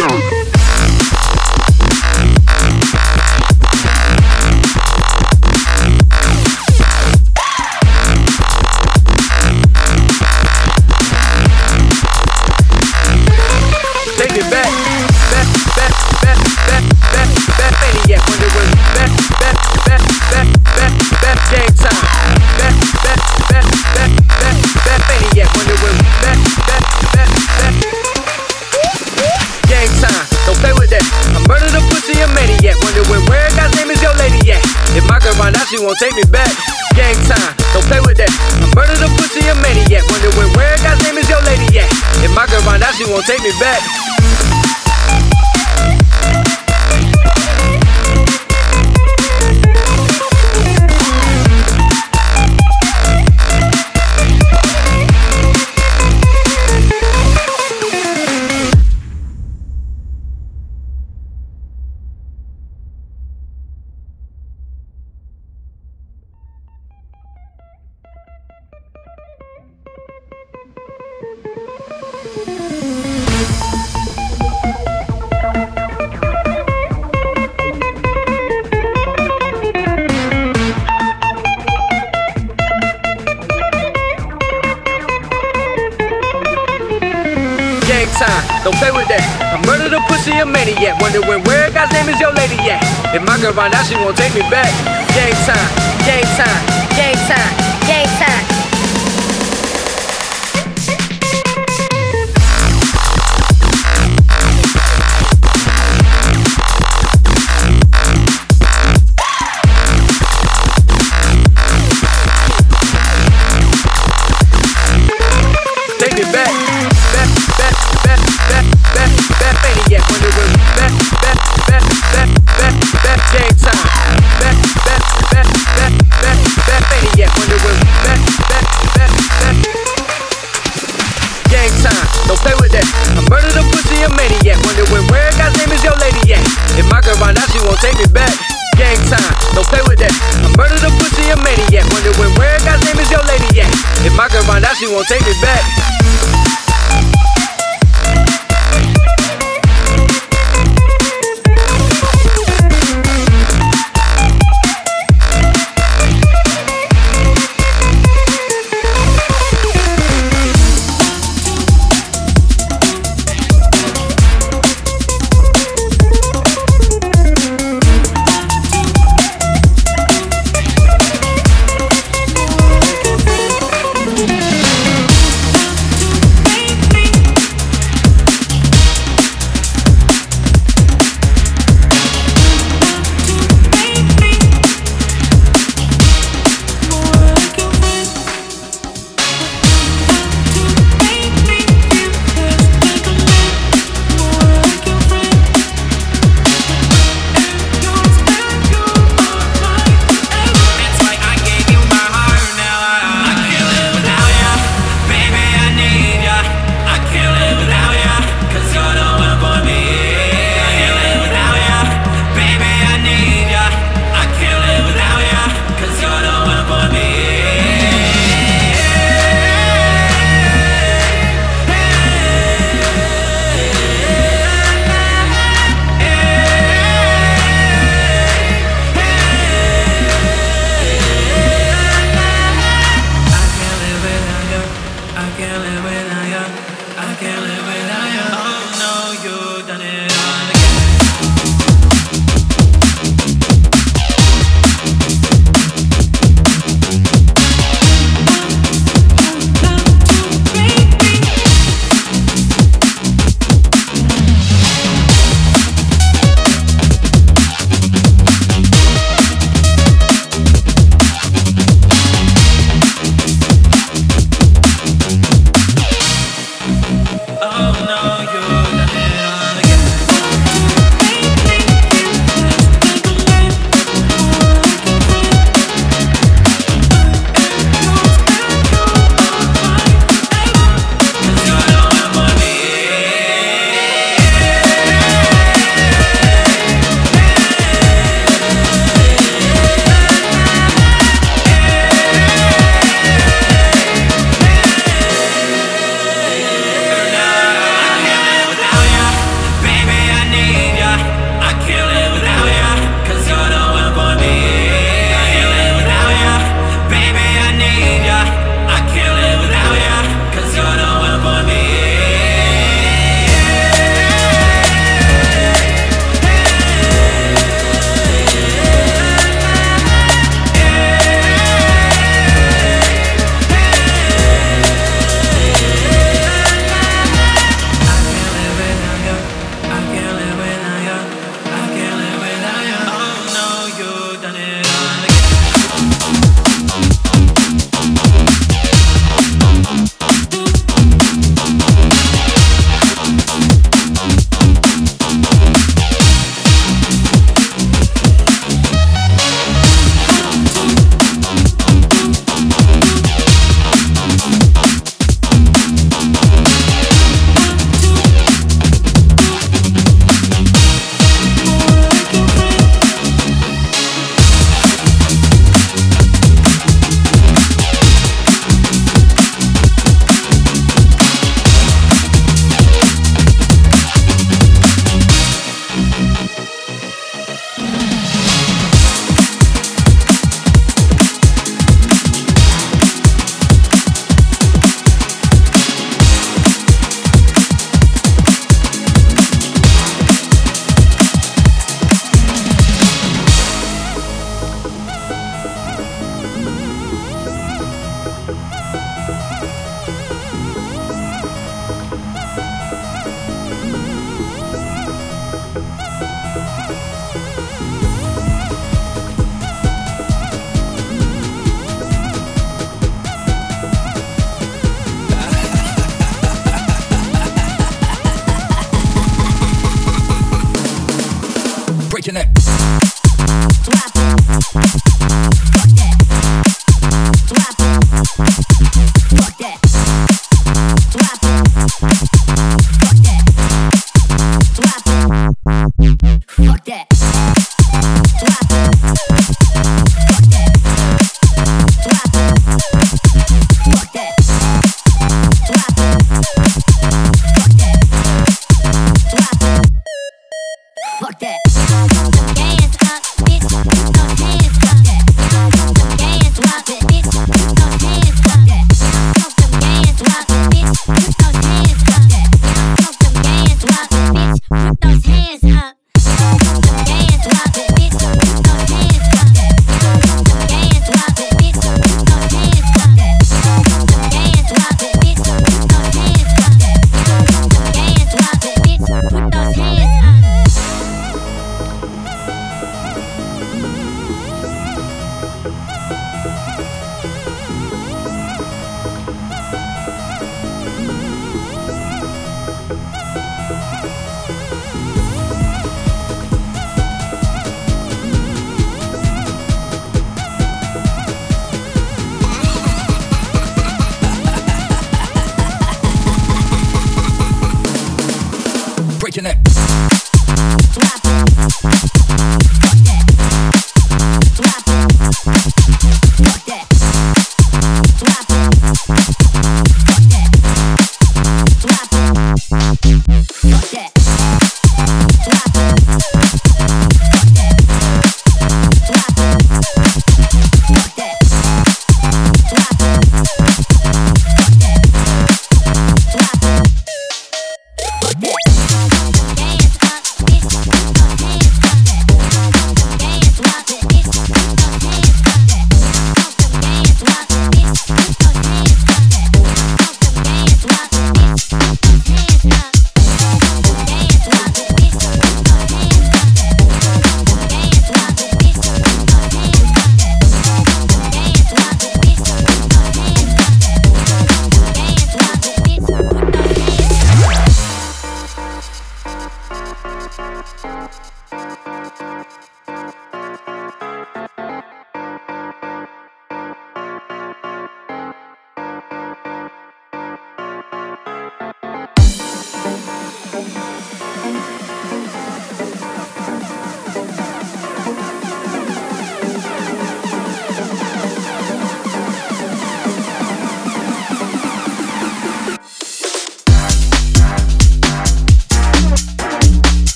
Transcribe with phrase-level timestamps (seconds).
[0.00, 0.39] won't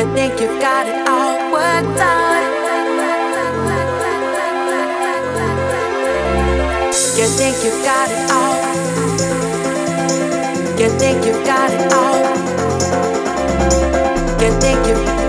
[0.00, 2.40] You think you've got it all worked out.
[7.18, 8.56] You think you've got it all.
[10.80, 12.18] You think you've got it all.
[14.40, 15.19] You think you've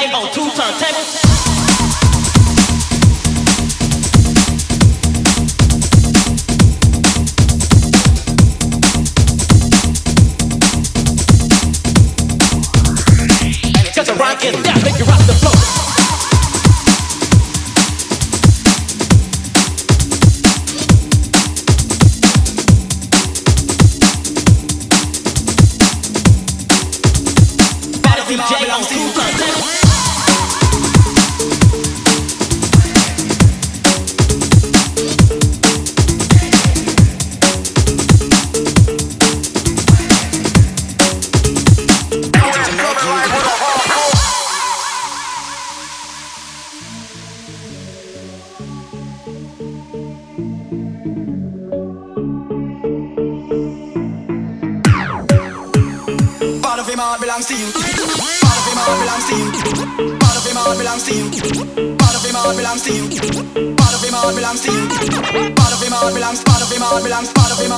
[0.00, 1.18] On two turntables.
[13.92, 14.87] Cause the rock is death.
[65.88, 67.72] him all belongs, part of him all belongs, part of him.
[67.72, 67.77] all